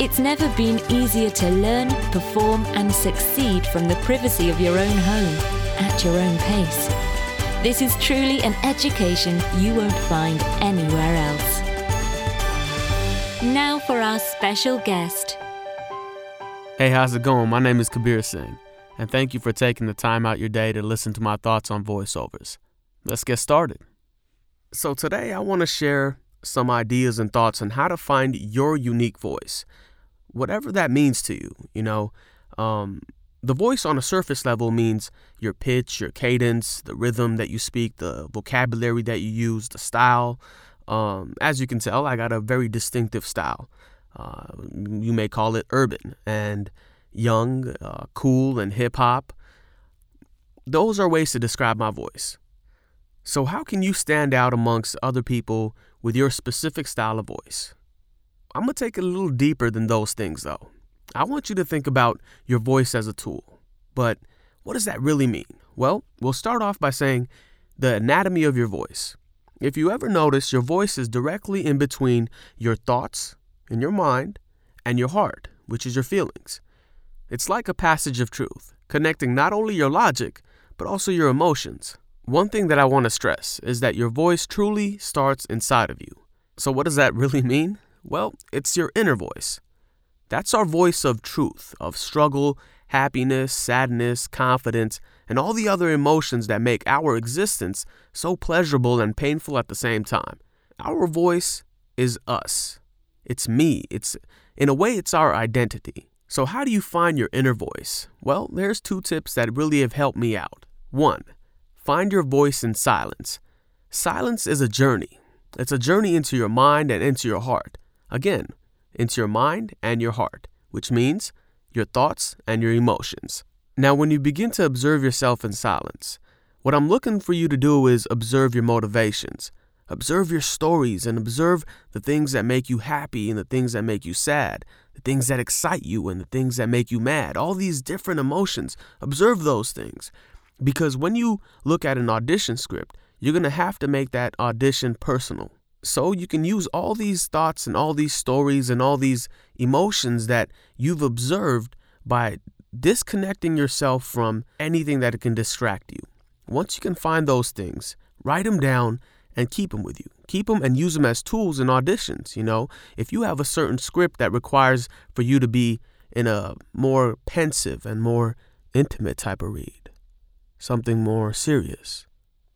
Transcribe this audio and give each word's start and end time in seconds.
It's 0.00 0.18
never 0.18 0.48
been 0.56 0.80
easier 0.90 1.30
to 1.30 1.50
learn, 1.50 1.90
perform, 2.10 2.64
and 2.66 2.90
succeed 2.92 3.66
from 3.66 3.86
the 3.86 3.94
privacy 3.96 4.48
of 4.48 4.60
your 4.60 4.78
own 4.78 4.96
home 4.96 5.36
at 5.78 6.02
your 6.02 6.18
own 6.18 6.38
pace. 6.38 6.88
This 7.62 7.82
is 7.82 7.94
truly 7.96 8.42
an 8.42 8.54
education 8.64 9.40
you 9.58 9.74
won't 9.74 9.92
find 9.92 10.42
anywhere 10.60 11.16
else. 11.16 11.60
Now 13.42 13.78
for 13.78 14.00
our 14.00 14.18
special 14.18 14.78
guest. 14.78 15.38
Hey, 16.78 16.90
how's 16.90 17.14
it 17.14 17.22
going? 17.22 17.48
My 17.48 17.60
name 17.60 17.78
is 17.78 17.88
Kabir 17.88 18.22
Singh, 18.22 18.58
and 18.98 19.10
thank 19.10 19.34
you 19.34 19.40
for 19.40 19.52
taking 19.52 19.86
the 19.86 19.94
time 19.94 20.26
out 20.26 20.38
your 20.38 20.48
day 20.48 20.72
to 20.72 20.82
listen 20.82 21.12
to 21.12 21.20
my 21.20 21.36
thoughts 21.36 21.70
on 21.70 21.84
voiceovers. 21.84 22.56
Let's 23.04 23.24
get 23.24 23.38
started. 23.38 23.78
So, 24.72 24.94
today 24.94 25.32
I 25.32 25.38
want 25.40 25.60
to 25.60 25.66
share 25.66 26.18
some 26.42 26.70
ideas 26.70 27.18
and 27.18 27.32
thoughts 27.32 27.62
on 27.62 27.70
how 27.70 27.88
to 27.88 27.96
find 27.96 28.34
your 28.34 28.76
unique 28.76 29.18
voice, 29.18 29.64
whatever 30.32 30.72
that 30.72 30.90
means 30.90 31.22
to 31.22 31.34
you. 31.34 31.54
You 31.74 31.82
know, 31.82 32.12
um, 32.58 33.00
the 33.42 33.54
voice 33.54 33.84
on 33.84 33.98
a 33.98 34.02
surface 34.02 34.46
level 34.46 34.70
means 34.70 35.10
your 35.40 35.52
pitch, 35.52 36.00
your 36.00 36.10
cadence, 36.10 36.80
the 36.82 36.94
rhythm 36.94 37.36
that 37.36 37.50
you 37.50 37.58
speak, 37.58 37.96
the 37.96 38.28
vocabulary 38.30 39.02
that 39.02 39.20
you 39.20 39.28
use, 39.28 39.68
the 39.68 39.78
style. 39.78 40.40
Um, 40.86 41.34
as 41.40 41.60
you 41.60 41.66
can 41.66 41.78
tell, 41.78 42.06
I 42.06 42.16
got 42.16 42.32
a 42.32 42.40
very 42.40 42.68
distinctive 42.68 43.26
style. 43.26 43.68
Uh, 44.14 44.46
you 44.72 45.12
may 45.12 45.26
call 45.26 45.56
it 45.56 45.66
urban 45.70 46.14
and 46.26 46.70
young, 47.12 47.74
uh, 47.80 48.04
cool, 48.14 48.60
and 48.60 48.74
hip 48.74 48.96
hop. 48.96 49.32
Those 50.66 51.00
are 51.00 51.08
ways 51.08 51.32
to 51.32 51.38
describe 51.38 51.76
my 51.76 51.90
voice. 51.90 52.38
So, 53.24 53.44
how 53.44 53.62
can 53.64 53.82
you 53.82 53.92
stand 53.92 54.34
out 54.34 54.52
amongst 54.52 54.96
other 55.02 55.22
people 55.22 55.76
with 56.02 56.16
your 56.16 56.30
specific 56.30 56.86
style 56.86 57.18
of 57.18 57.26
voice? 57.26 57.74
I'm 58.54 58.62
going 58.62 58.74
to 58.74 58.84
take 58.84 58.98
it 58.98 59.04
a 59.04 59.06
little 59.06 59.30
deeper 59.30 59.70
than 59.70 59.86
those 59.86 60.12
things, 60.12 60.42
though. 60.42 60.68
I 61.14 61.24
want 61.24 61.48
you 61.48 61.54
to 61.54 61.64
think 61.64 61.86
about 61.86 62.20
your 62.46 62.58
voice 62.58 62.94
as 62.94 63.06
a 63.06 63.12
tool. 63.12 63.60
But 63.94 64.18
what 64.62 64.74
does 64.74 64.84
that 64.84 65.00
really 65.00 65.26
mean? 65.26 65.46
Well, 65.74 66.04
we'll 66.20 66.32
start 66.32 66.62
off 66.62 66.78
by 66.78 66.90
saying 66.90 67.28
the 67.78 67.94
anatomy 67.94 68.44
of 68.44 68.56
your 68.56 68.68
voice. 68.68 69.16
If 69.60 69.76
you 69.76 69.90
ever 69.90 70.08
notice, 70.08 70.52
your 70.52 70.62
voice 70.62 70.98
is 70.98 71.08
directly 71.08 71.64
in 71.64 71.78
between 71.78 72.28
your 72.58 72.76
thoughts 72.76 73.36
in 73.70 73.80
your 73.80 73.92
mind 73.92 74.38
and 74.84 74.98
your 74.98 75.08
heart, 75.08 75.48
which 75.66 75.86
is 75.86 75.94
your 75.94 76.02
feelings. 76.02 76.60
It's 77.30 77.48
like 77.48 77.68
a 77.68 77.74
passage 77.74 78.20
of 78.20 78.30
truth, 78.30 78.74
connecting 78.88 79.34
not 79.34 79.52
only 79.52 79.74
your 79.74 79.88
logic, 79.88 80.42
but 80.76 80.86
also 80.86 81.10
your 81.10 81.28
emotions. 81.28 81.96
One 82.24 82.48
thing 82.48 82.68
that 82.68 82.78
I 82.78 82.84
want 82.84 83.04
to 83.04 83.10
stress 83.10 83.60
is 83.62 83.80
that 83.80 83.94
your 83.94 84.10
voice 84.10 84.46
truly 84.46 84.98
starts 84.98 85.44
inside 85.46 85.90
of 85.90 86.00
you. 86.00 86.12
So, 86.58 86.70
what 86.70 86.84
does 86.84 86.96
that 86.96 87.14
really 87.22 87.42
mean? 87.42 87.78
Well, 88.02 88.34
it's 88.52 88.76
your 88.76 88.90
inner 88.94 89.16
voice. 89.16 89.60
That's 90.28 90.54
our 90.54 90.64
voice 90.64 91.04
of 91.04 91.22
truth, 91.22 91.74
of 91.80 91.96
struggle, 91.96 92.58
happiness, 92.88 93.52
sadness, 93.52 94.26
confidence, 94.26 95.00
and 95.28 95.38
all 95.38 95.52
the 95.52 95.68
other 95.68 95.90
emotions 95.90 96.46
that 96.46 96.60
make 96.60 96.82
our 96.86 97.16
existence 97.16 97.84
so 98.12 98.36
pleasurable 98.36 99.00
and 99.00 99.16
painful 99.16 99.58
at 99.58 99.68
the 99.68 99.74
same 99.74 100.04
time. 100.04 100.38
Our 100.78 101.06
voice 101.06 101.64
is 101.96 102.18
us. 102.26 102.80
It's 103.24 103.48
me. 103.48 103.84
It's 103.90 104.16
in 104.56 104.68
a 104.68 104.74
way 104.74 104.96
it's 104.96 105.14
our 105.14 105.34
identity. 105.34 106.10
So 106.28 106.46
how 106.46 106.64
do 106.64 106.70
you 106.70 106.80
find 106.80 107.18
your 107.18 107.28
inner 107.32 107.54
voice? 107.54 108.08
Well, 108.20 108.48
there's 108.52 108.80
two 108.80 109.00
tips 109.00 109.34
that 109.34 109.54
really 109.56 109.80
have 109.82 109.92
helped 109.92 110.18
me 110.18 110.36
out. 110.36 110.64
1. 110.90 111.22
Find 111.74 112.10
your 112.10 112.22
voice 112.22 112.64
in 112.64 112.74
silence. 112.74 113.38
Silence 113.90 114.46
is 114.46 114.60
a 114.60 114.68
journey. 114.68 115.20
It's 115.58 115.72
a 115.72 115.78
journey 115.78 116.16
into 116.16 116.36
your 116.36 116.48
mind 116.48 116.90
and 116.90 117.02
into 117.02 117.28
your 117.28 117.40
heart. 117.40 117.76
Again, 118.12 118.48
into 118.94 119.22
your 119.22 119.28
mind 119.28 119.72
and 119.82 120.02
your 120.02 120.12
heart, 120.12 120.46
which 120.70 120.90
means 120.90 121.32
your 121.72 121.86
thoughts 121.86 122.36
and 122.46 122.62
your 122.62 122.72
emotions. 122.72 123.42
Now, 123.74 123.94
when 123.94 124.10
you 124.10 124.20
begin 124.20 124.50
to 124.52 124.66
observe 124.66 125.02
yourself 125.02 125.46
in 125.46 125.52
silence, 125.54 126.18
what 126.60 126.74
I'm 126.74 126.90
looking 126.90 127.20
for 127.20 127.32
you 127.32 127.48
to 127.48 127.56
do 127.56 127.86
is 127.86 128.06
observe 128.10 128.54
your 128.54 128.64
motivations. 128.64 129.50
Observe 129.88 130.30
your 130.30 130.42
stories 130.42 131.06
and 131.06 131.16
observe 131.16 131.64
the 131.92 132.00
things 132.00 132.32
that 132.32 132.44
make 132.44 132.68
you 132.68 132.78
happy 132.78 133.30
and 133.30 133.38
the 133.38 133.44
things 133.44 133.72
that 133.72 133.82
make 133.82 134.04
you 134.04 134.12
sad, 134.12 134.66
the 134.92 135.00
things 135.00 135.28
that 135.28 135.40
excite 135.40 135.86
you 135.86 136.10
and 136.10 136.20
the 136.20 136.26
things 136.26 136.58
that 136.58 136.68
make 136.68 136.90
you 136.90 137.00
mad. 137.00 137.38
All 137.38 137.54
these 137.54 137.80
different 137.80 138.20
emotions. 138.20 138.76
Observe 139.00 139.42
those 139.42 139.72
things. 139.72 140.12
Because 140.62 140.98
when 140.98 141.16
you 141.16 141.40
look 141.64 141.82
at 141.86 141.96
an 141.96 142.10
audition 142.10 142.58
script, 142.58 142.98
you're 143.20 143.32
going 143.32 143.42
to 143.42 143.50
have 143.50 143.78
to 143.78 143.88
make 143.88 144.10
that 144.10 144.34
audition 144.38 144.96
personal. 145.00 145.50
So 145.82 146.12
you 146.12 146.26
can 146.26 146.44
use 146.44 146.66
all 146.68 146.94
these 146.94 147.26
thoughts 147.26 147.66
and 147.66 147.76
all 147.76 147.92
these 147.94 148.14
stories 148.14 148.70
and 148.70 148.80
all 148.80 148.96
these 148.96 149.28
emotions 149.56 150.28
that 150.28 150.50
you've 150.76 151.02
observed 151.02 151.74
by 152.06 152.38
disconnecting 152.78 153.56
yourself 153.56 154.04
from 154.04 154.44
anything 154.60 155.00
that 155.00 155.20
can 155.20 155.34
distract 155.34 155.92
you. 155.92 156.00
Once 156.48 156.76
you 156.76 156.80
can 156.80 156.94
find 156.94 157.26
those 157.26 157.50
things, 157.50 157.96
write 158.22 158.44
them 158.44 158.60
down 158.60 159.00
and 159.36 159.50
keep 159.50 159.70
them 159.70 159.82
with 159.82 159.98
you. 159.98 160.06
Keep 160.28 160.46
them 160.46 160.62
and 160.62 160.76
use 160.76 160.94
them 160.94 161.04
as 161.04 161.22
tools 161.22 161.58
in 161.58 161.66
auditions. 161.66 162.36
You 162.36 162.44
know, 162.44 162.68
if 162.96 163.12
you 163.12 163.22
have 163.22 163.40
a 163.40 163.44
certain 163.44 163.78
script 163.78 164.18
that 164.18 164.32
requires 164.32 164.88
for 165.14 165.22
you 165.22 165.40
to 165.40 165.48
be 165.48 165.80
in 166.14 166.26
a 166.26 166.54
more 166.72 167.16
pensive 167.26 167.84
and 167.86 168.02
more 168.02 168.36
intimate 168.74 169.16
type 169.16 169.42
of 169.42 169.52
read, 169.52 169.90
something 170.58 171.02
more 171.02 171.32
serious. 171.32 172.06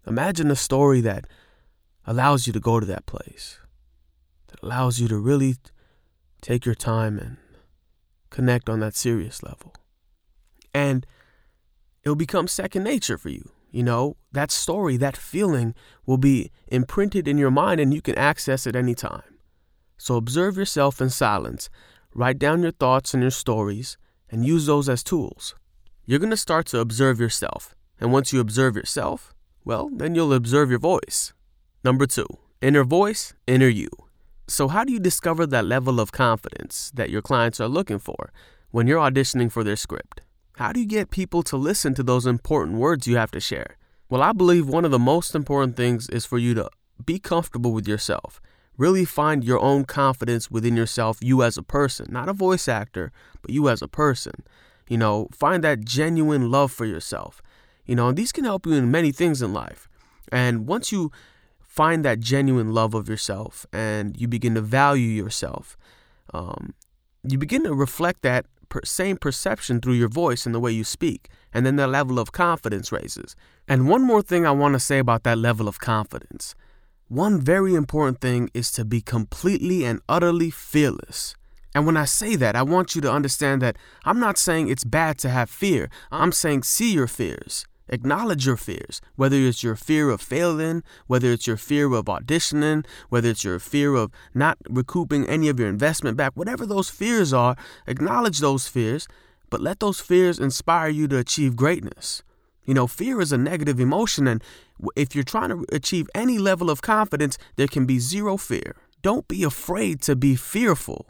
Imagine 0.06 0.50
a 0.50 0.56
story 0.56 1.00
that 1.00 1.26
allows 2.06 2.46
you 2.46 2.52
to 2.52 2.60
go 2.60 2.80
to 2.80 2.86
that 2.86 3.06
place, 3.06 3.58
that 4.48 4.62
allows 4.62 5.00
you 5.00 5.08
to 5.08 5.18
really 5.18 5.56
take 6.40 6.64
your 6.64 6.74
time 6.74 7.18
and 7.18 7.36
connect 8.30 8.68
on 8.68 8.80
that 8.80 8.94
serious 8.94 9.42
level. 9.42 9.74
And 10.72 11.06
it'll 12.02 12.14
become 12.14 12.48
second 12.48 12.84
nature 12.84 13.18
for 13.18 13.30
you. 13.30 13.50
You 13.70 13.82
know, 13.82 14.16
that 14.32 14.50
story, 14.50 14.96
that 14.98 15.16
feeling 15.16 15.74
will 16.06 16.18
be 16.18 16.50
imprinted 16.68 17.26
in 17.26 17.36
your 17.36 17.50
mind 17.50 17.80
and 17.80 17.92
you 17.92 18.00
can 18.00 18.16
access 18.16 18.66
it 18.66 18.76
anytime. 18.76 19.38
So 19.98 20.16
observe 20.16 20.56
yourself 20.56 21.00
in 21.00 21.10
silence, 21.10 21.68
write 22.14 22.38
down 22.38 22.62
your 22.62 22.72
thoughts 22.72 23.12
and 23.12 23.22
your 23.22 23.30
stories, 23.30 23.98
and 24.30 24.44
use 24.44 24.66
those 24.66 24.88
as 24.88 25.02
tools. 25.02 25.54
You're 26.04 26.20
going 26.20 26.30
to 26.30 26.36
start 26.36 26.66
to 26.66 26.80
observe 26.80 27.18
yourself. 27.18 27.74
And 28.00 28.12
once 28.12 28.32
you 28.32 28.40
observe 28.40 28.76
yourself, 28.76 29.34
well, 29.64 29.90
then 29.92 30.14
you'll 30.14 30.32
observe 30.32 30.70
your 30.70 30.78
voice. 30.78 31.32
Number 31.86 32.06
two, 32.08 32.26
inner 32.60 32.82
voice, 32.82 33.32
inner 33.46 33.68
you. 33.68 33.88
So, 34.48 34.66
how 34.66 34.82
do 34.82 34.92
you 34.92 34.98
discover 34.98 35.46
that 35.46 35.66
level 35.66 36.00
of 36.00 36.10
confidence 36.10 36.90
that 36.96 37.10
your 37.10 37.22
clients 37.22 37.60
are 37.60 37.68
looking 37.68 38.00
for 38.00 38.32
when 38.72 38.88
you're 38.88 38.98
auditioning 38.98 39.52
for 39.52 39.62
their 39.62 39.76
script? 39.76 40.20
How 40.56 40.72
do 40.72 40.80
you 40.80 40.86
get 40.86 41.10
people 41.10 41.44
to 41.44 41.56
listen 41.56 41.94
to 41.94 42.02
those 42.02 42.26
important 42.26 42.78
words 42.78 43.06
you 43.06 43.16
have 43.18 43.30
to 43.30 43.38
share? 43.38 43.76
Well, 44.10 44.20
I 44.20 44.32
believe 44.32 44.66
one 44.66 44.84
of 44.84 44.90
the 44.90 44.98
most 44.98 45.32
important 45.36 45.76
things 45.76 46.08
is 46.08 46.26
for 46.26 46.38
you 46.38 46.54
to 46.54 46.68
be 47.04 47.20
comfortable 47.20 47.70
with 47.70 47.86
yourself. 47.86 48.40
Really 48.76 49.04
find 49.04 49.44
your 49.44 49.60
own 49.60 49.84
confidence 49.84 50.50
within 50.50 50.76
yourself, 50.76 51.18
you 51.22 51.44
as 51.44 51.56
a 51.56 51.62
person, 51.62 52.08
not 52.10 52.28
a 52.28 52.32
voice 52.32 52.66
actor, 52.66 53.12
but 53.42 53.52
you 53.52 53.68
as 53.68 53.80
a 53.80 53.86
person. 53.86 54.34
You 54.88 54.98
know, 54.98 55.28
find 55.30 55.62
that 55.62 55.84
genuine 55.84 56.50
love 56.50 56.72
for 56.72 56.84
yourself. 56.84 57.40
You 57.84 57.94
know, 57.94 58.08
and 58.08 58.18
these 58.18 58.32
can 58.32 58.42
help 58.42 58.66
you 58.66 58.72
in 58.72 58.90
many 58.90 59.12
things 59.12 59.40
in 59.40 59.52
life. 59.52 59.88
And 60.32 60.66
once 60.66 60.90
you 60.90 61.12
find 61.76 62.04
that 62.04 62.18
genuine 62.20 62.72
love 62.72 62.94
of 62.94 63.08
yourself 63.08 63.66
and 63.72 64.18
you 64.18 64.26
begin 64.26 64.54
to 64.54 64.62
value 64.62 65.08
yourself, 65.08 65.76
um, 66.32 66.74
you 67.22 67.36
begin 67.36 67.62
to 67.64 67.74
reflect 67.74 68.22
that 68.22 68.46
per- 68.70 68.80
same 68.84 69.18
perception 69.18 69.80
through 69.80 69.92
your 69.92 70.08
voice 70.08 70.46
and 70.46 70.54
the 70.54 70.60
way 70.60 70.72
you 70.72 70.84
speak. 70.84 71.28
And 71.52 71.64
then 71.66 71.76
the 71.76 71.86
level 71.86 72.18
of 72.18 72.32
confidence 72.32 72.90
raises. 72.90 73.36
And 73.68 73.88
one 73.88 74.02
more 74.02 74.22
thing 74.22 74.46
I 74.46 74.50
want 74.52 74.72
to 74.74 74.80
say 74.80 74.98
about 74.98 75.22
that 75.24 75.38
level 75.38 75.68
of 75.68 75.78
confidence. 75.78 76.54
One 77.08 77.40
very 77.40 77.74
important 77.74 78.20
thing 78.20 78.50
is 78.54 78.72
to 78.72 78.84
be 78.84 79.00
completely 79.00 79.84
and 79.84 80.00
utterly 80.08 80.50
fearless. 80.50 81.36
And 81.74 81.86
when 81.86 81.96
I 81.96 82.06
say 82.06 82.36
that, 82.36 82.56
I 82.56 82.62
want 82.62 82.94
you 82.94 83.02
to 83.02 83.12
understand 83.12 83.60
that 83.62 83.76
I'm 84.04 84.18
not 84.18 84.38
saying 84.38 84.68
it's 84.68 84.84
bad 84.84 85.18
to 85.18 85.28
have 85.28 85.50
fear. 85.50 85.90
I'm 86.10 86.32
saying 86.32 86.62
see 86.62 86.92
your 86.92 87.06
fears. 87.06 87.66
Acknowledge 87.88 88.46
your 88.46 88.56
fears, 88.56 89.00
whether 89.14 89.36
it's 89.36 89.62
your 89.62 89.76
fear 89.76 90.10
of 90.10 90.20
failing, 90.20 90.82
whether 91.06 91.30
it's 91.30 91.46
your 91.46 91.56
fear 91.56 91.92
of 91.92 92.06
auditioning, 92.06 92.84
whether 93.08 93.28
it's 93.28 93.44
your 93.44 93.58
fear 93.58 93.94
of 93.94 94.10
not 94.34 94.58
recouping 94.68 95.26
any 95.28 95.48
of 95.48 95.60
your 95.60 95.68
investment 95.68 96.16
back, 96.16 96.32
whatever 96.34 96.66
those 96.66 96.90
fears 96.90 97.32
are, 97.32 97.56
acknowledge 97.86 98.40
those 98.40 98.66
fears, 98.66 99.06
but 99.50 99.60
let 99.60 99.80
those 99.80 100.00
fears 100.00 100.38
inspire 100.38 100.88
you 100.88 101.06
to 101.08 101.18
achieve 101.18 101.54
greatness. 101.54 102.22
You 102.64 102.74
know, 102.74 102.88
fear 102.88 103.20
is 103.20 103.30
a 103.30 103.38
negative 103.38 103.78
emotion, 103.78 104.26
and 104.26 104.42
if 104.96 105.14
you're 105.14 105.22
trying 105.22 105.50
to 105.50 105.64
achieve 105.70 106.08
any 106.14 106.38
level 106.38 106.68
of 106.68 106.82
confidence, 106.82 107.38
there 107.54 107.68
can 107.68 107.86
be 107.86 108.00
zero 108.00 108.36
fear. 108.36 108.74
Don't 109.02 109.28
be 109.28 109.44
afraid 109.44 110.02
to 110.02 110.16
be 110.16 110.34
fearful, 110.34 111.06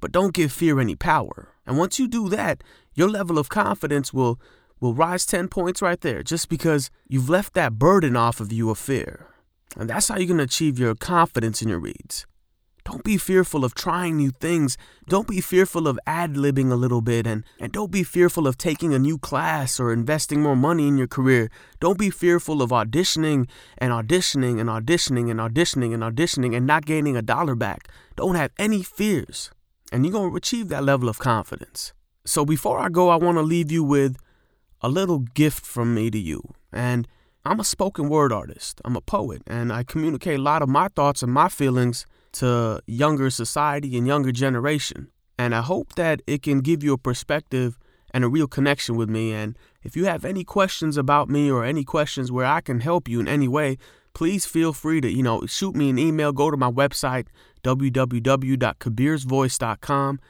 but 0.00 0.10
don't 0.10 0.34
give 0.34 0.50
fear 0.50 0.80
any 0.80 0.96
power. 0.96 1.50
And 1.64 1.78
once 1.78 2.00
you 2.00 2.08
do 2.08 2.28
that, 2.30 2.64
your 2.94 3.08
level 3.08 3.38
of 3.38 3.48
confidence 3.48 4.12
will 4.12 4.40
will 4.80 4.94
rise 4.94 5.26
10 5.26 5.48
points 5.48 5.82
right 5.82 6.00
there 6.00 6.22
just 6.22 6.48
because 6.48 6.90
you've 7.08 7.28
left 7.28 7.54
that 7.54 7.74
burden 7.74 8.16
off 8.16 8.40
of 8.40 8.52
you 8.52 8.70
of 8.70 8.78
fear. 8.78 9.28
And 9.76 9.90
that's 9.90 10.08
how 10.08 10.16
you're 10.16 10.26
going 10.26 10.38
to 10.38 10.44
achieve 10.44 10.78
your 10.78 10.94
confidence 10.94 11.62
in 11.62 11.68
your 11.68 11.78
reads. 11.78 12.26
Don't 12.86 13.02
be 13.02 13.16
fearful 13.16 13.64
of 13.64 13.74
trying 13.74 14.16
new 14.16 14.30
things. 14.30 14.78
Don't 15.08 15.26
be 15.26 15.40
fearful 15.40 15.88
of 15.88 15.98
ad 16.06 16.34
libbing 16.34 16.70
a 16.70 16.76
little 16.76 17.00
bit. 17.00 17.26
And, 17.26 17.42
and 17.58 17.72
don't 17.72 17.90
be 17.90 18.04
fearful 18.04 18.46
of 18.46 18.56
taking 18.56 18.94
a 18.94 18.98
new 18.98 19.18
class 19.18 19.80
or 19.80 19.92
investing 19.92 20.40
more 20.40 20.54
money 20.54 20.86
in 20.86 20.96
your 20.96 21.08
career. 21.08 21.50
Don't 21.80 21.98
be 21.98 22.10
fearful 22.10 22.62
of 22.62 22.70
auditioning 22.70 23.48
and 23.76 23.92
auditioning 23.92 24.60
and 24.60 24.70
auditioning 24.70 25.32
and 25.32 25.40
auditioning 25.40 25.94
and 25.94 26.02
auditioning 26.04 26.56
and 26.56 26.64
not 26.64 26.86
gaining 26.86 27.16
a 27.16 27.22
dollar 27.22 27.56
back. 27.56 27.88
Don't 28.14 28.36
have 28.36 28.52
any 28.56 28.84
fears. 28.84 29.50
And 29.90 30.04
you're 30.04 30.12
going 30.12 30.30
to 30.30 30.36
achieve 30.36 30.68
that 30.68 30.84
level 30.84 31.08
of 31.08 31.18
confidence. 31.18 31.92
So 32.24 32.44
before 32.44 32.78
I 32.78 32.88
go, 32.88 33.08
I 33.08 33.16
want 33.16 33.36
to 33.36 33.42
leave 33.42 33.72
you 33.72 33.82
with 33.82 34.16
a 34.80 34.88
little 34.88 35.20
gift 35.20 35.64
from 35.64 35.94
me 35.94 36.10
to 36.10 36.18
you. 36.18 36.42
And 36.72 37.06
I'm 37.44 37.60
a 37.60 37.64
spoken 37.64 38.08
word 38.08 38.32
artist, 38.32 38.80
I'm 38.84 38.96
a 38.96 39.00
poet, 39.00 39.42
and 39.46 39.72
I 39.72 39.84
communicate 39.84 40.40
a 40.40 40.42
lot 40.42 40.62
of 40.62 40.68
my 40.68 40.88
thoughts 40.88 41.22
and 41.22 41.32
my 41.32 41.48
feelings 41.48 42.04
to 42.32 42.82
younger 42.86 43.30
society 43.30 43.96
and 43.96 44.06
younger 44.06 44.32
generation. 44.32 45.08
And 45.38 45.54
I 45.54 45.60
hope 45.60 45.94
that 45.94 46.22
it 46.26 46.42
can 46.42 46.60
give 46.60 46.82
you 46.82 46.92
a 46.92 46.98
perspective 46.98 47.78
and 48.10 48.24
a 48.24 48.28
real 48.28 48.48
connection 48.48 48.96
with 48.96 49.08
me. 49.08 49.32
And 49.32 49.56
if 49.82 49.96
you 49.96 50.06
have 50.06 50.24
any 50.24 50.42
questions 50.42 50.96
about 50.96 51.28
me 51.28 51.48
or 51.50 51.64
any 51.64 51.84
questions 51.84 52.32
where 52.32 52.46
I 52.46 52.60
can 52.60 52.80
help 52.80 53.08
you 53.08 53.20
in 53.20 53.28
any 53.28 53.46
way, 53.46 53.78
please 54.14 54.44
feel 54.46 54.72
free 54.72 55.00
to, 55.02 55.10
you 55.10 55.22
know, 55.22 55.46
shoot 55.46 55.76
me 55.76 55.90
an 55.90 55.98
email, 55.98 56.32
go 56.32 56.50
to 56.50 56.56
my 56.56 56.70
website, 56.70 57.26
www.kabirsvoice.com, 57.62 60.20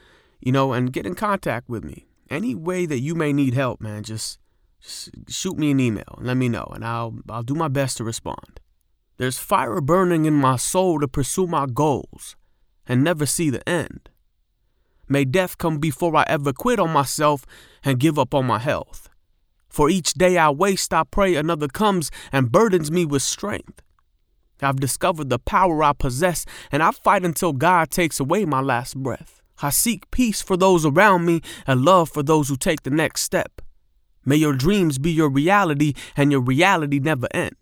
you 0.40 0.52
know, 0.52 0.72
and 0.72 0.92
get 0.92 1.06
in 1.06 1.14
contact 1.14 1.68
with 1.68 1.84
me. 1.84 2.08
Any 2.28 2.54
way 2.54 2.86
that 2.86 3.00
you 3.00 3.14
may 3.14 3.32
need 3.32 3.54
help, 3.54 3.80
man, 3.80 4.02
just, 4.02 4.38
just 4.80 5.10
shoot 5.28 5.58
me 5.58 5.70
an 5.70 5.80
email 5.80 6.14
and 6.16 6.26
let 6.26 6.36
me 6.36 6.48
know, 6.48 6.70
and 6.74 6.84
I'll 6.84 7.18
I'll 7.28 7.42
do 7.42 7.54
my 7.54 7.68
best 7.68 7.98
to 7.98 8.04
respond. 8.04 8.60
There's 9.18 9.38
fire 9.38 9.80
burning 9.80 10.24
in 10.26 10.34
my 10.34 10.56
soul 10.56 11.00
to 11.00 11.08
pursue 11.08 11.46
my 11.46 11.66
goals 11.66 12.36
and 12.86 13.02
never 13.02 13.26
see 13.26 13.50
the 13.50 13.66
end. 13.68 14.10
May 15.08 15.24
death 15.24 15.56
come 15.56 15.78
before 15.78 16.16
I 16.16 16.24
ever 16.26 16.52
quit 16.52 16.78
on 16.78 16.90
myself 16.90 17.46
and 17.84 18.00
give 18.00 18.18
up 18.18 18.34
on 18.34 18.46
my 18.46 18.58
health. 18.58 19.08
For 19.68 19.88
each 19.88 20.14
day 20.14 20.36
I 20.36 20.50
waste, 20.50 20.92
I 20.92 21.04
pray 21.04 21.36
another 21.36 21.68
comes 21.68 22.10
and 22.32 22.50
burdens 22.50 22.90
me 22.90 23.04
with 23.04 23.22
strength. 23.22 23.82
I've 24.60 24.80
discovered 24.80 25.28
the 25.28 25.38
power 25.38 25.82
I 25.82 25.92
possess, 25.92 26.46
and 26.72 26.82
I 26.82 26.90
fight 26.90 27.24
until 27.24 27.52
God 27.52 27.90
takes 27.90 28.18
away 28.18 28.46
my 28.46 28.60
last 28.60 28.96
breath. 28.96 29.42
I 29.62 29.70
seek 29.70 30.10
peace 30.10 30.42
for 30.42 30.56
those 30.56 30.84
around 30.84 31.24
me 31.24 31.40
and 31.66 31.84
love 31.84 32.10
for 32.10 32.22
those 32.22 32.48
who 32.48 32.56
take 32.56 32.82
the 32.82 32.90
next 32.90 33.22
step. 33.22 33.62
May 34.24 34.36
your 34.36 34.54
dreams 34.54 34.98
be 34.98 35.10
your 35.12 35.30
reality 35.30 35.94
and 36.16 36.30
your 36.30 36.40
reality 36.40 36.98
never 36.98 37.28
end 37.32 37.56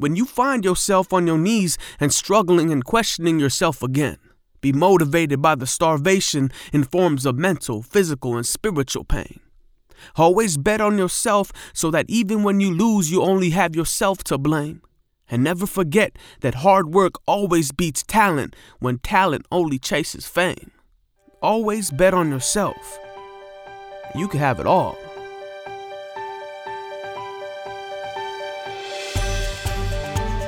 when 0.00 0.16
you 0.16 0.24
find 0.24 0.64
yourself 0.64 1.12
on 1.12 1.26
your 1.26 1.36
knees 1.36 1.76
and 2.00 2.12
struggling 2.12 2.72
and 2.72 2.84
questioning 2.84 3.38
yourself 3.38 3.82
again. 3.82 4.16
Be 4.62 4.72
motivated 4.72 5.42
by 5.42 5.54
the 5.54 5.66
starvation 5.66 6.50
in 6.72 6.84
forms 6.84 7.26
of 7.26 7.36
mental, 7.36 7.82
physical, 7.82 8.36
and 8.36 8.46
spiritual 8.46 9.04
pain. 9.04 9.40
Always 10.16 10.56
bet 10.56 10.80
on 10.80 10.96
yourself 10.96 11.52
so 11.74 11.90
that 11.90 12.06
even 12.08 12.42
when 12.42 12.60
you 12.60 12.74
lose, 12.74 13.10
you 13.10 13.22
only 13.22 13.50
have 13.50 13.76
yourself 13.76 14.24
to 14.24 14.38
blame. 14.38 14.80
And 15.30 15.44
never 15.44 15.66
forget 15.66 16.16
that 16.40 16.56
hard 16.56 16.92
work 16.94 17.14
always 17.26 17.70
beats 17.70 18.02
talent 18.02 18.56
when 18.78 18.98
talent 18.98 19.46
only 19.52 19.78
chases 19.78 20.26
fame. 20.26 20.72
Always 21.42 21.90
bet 21.90 22.12
on 22.12 22.30
yourself. 22.30 22.98
You 24.14 24.28
can 24.28 24.40
have 24.40 24.60
it 24.60 24.66
all. 24.66 24.98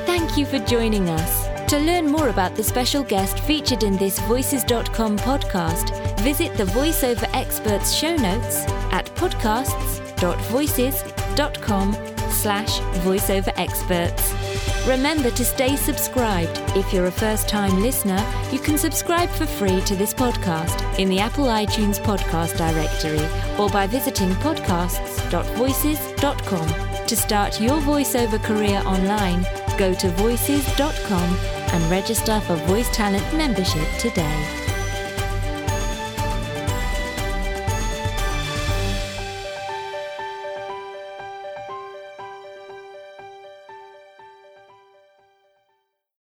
Thank 0.05 0.37
you 0.37 0.44
for 0.44 0.59
joining 0.67 1.09
us. 1.09 1.49
To 1.71 1.79
learn 1.79 2.06
more 2.06 2.29
about 2.29 2.55
the 2.56 2.62
special 2.62 3.03
guest 3.03 3.39
featured 3.41 3.83
in 3.83 3.97
this 3.97 4.19
Voices.com 4.21 5.17
podcast, 5.19 6.21
visit 6.21 6.55
the 6.59 6.65
VoiceOver 6.65 7.35
Experts 7.35 7.95
show 7.95 8.15
notes 8.17 8.67
at 8.93 9.06
podcasts.voices.com 9.15 11.97
slash 12.31 12.81
voiceover 13.05 13.53
experts. 13.56 14.51
Remember 14.87 15.31
to 15.31 15.44
stay 15.44 15.76
subscribed. 15.76 16.61
If 16.76 16.93
you're 16.93 17.06
a 17.06 17.12
first 17.12 17.49
time 17.49 17.81
listener, 17.81 18.20
you 18.50 18.59
can 18.59 18.76
subscribe 18.76 19.29
for 19.31 19.47
free 19.47 19.81
to 19.82 19.94
this 19.94 20.12
podcast 20.12 20.99
in 20.99 21.09
the 21.09 21.20
Apple 21.20 21.47
iTunes 21.47 22.00
podcast 22.00 22.59
directory 22.59 23.25
or 23.59 23.70
by 23.70 23.87
visiting 23.87 24.31
podcasts.voices.com. 24.47 26.69
To 27.06 27.17
start 27.17 27.61
your 27.61 27.81
voiceover 27.81 28.43
career 28.43 28.82
online, 28.87 29.47
go 29.79 29.94
to 29.94 30.09
voices.com 30.11 31.37
and 31.73 31.91
register 31.91 32.41
for 32.41 32.56
Voice 32.67 32.91
Talent 32.94 33.25
membership 33.35 33.88
today. 33.99 34.72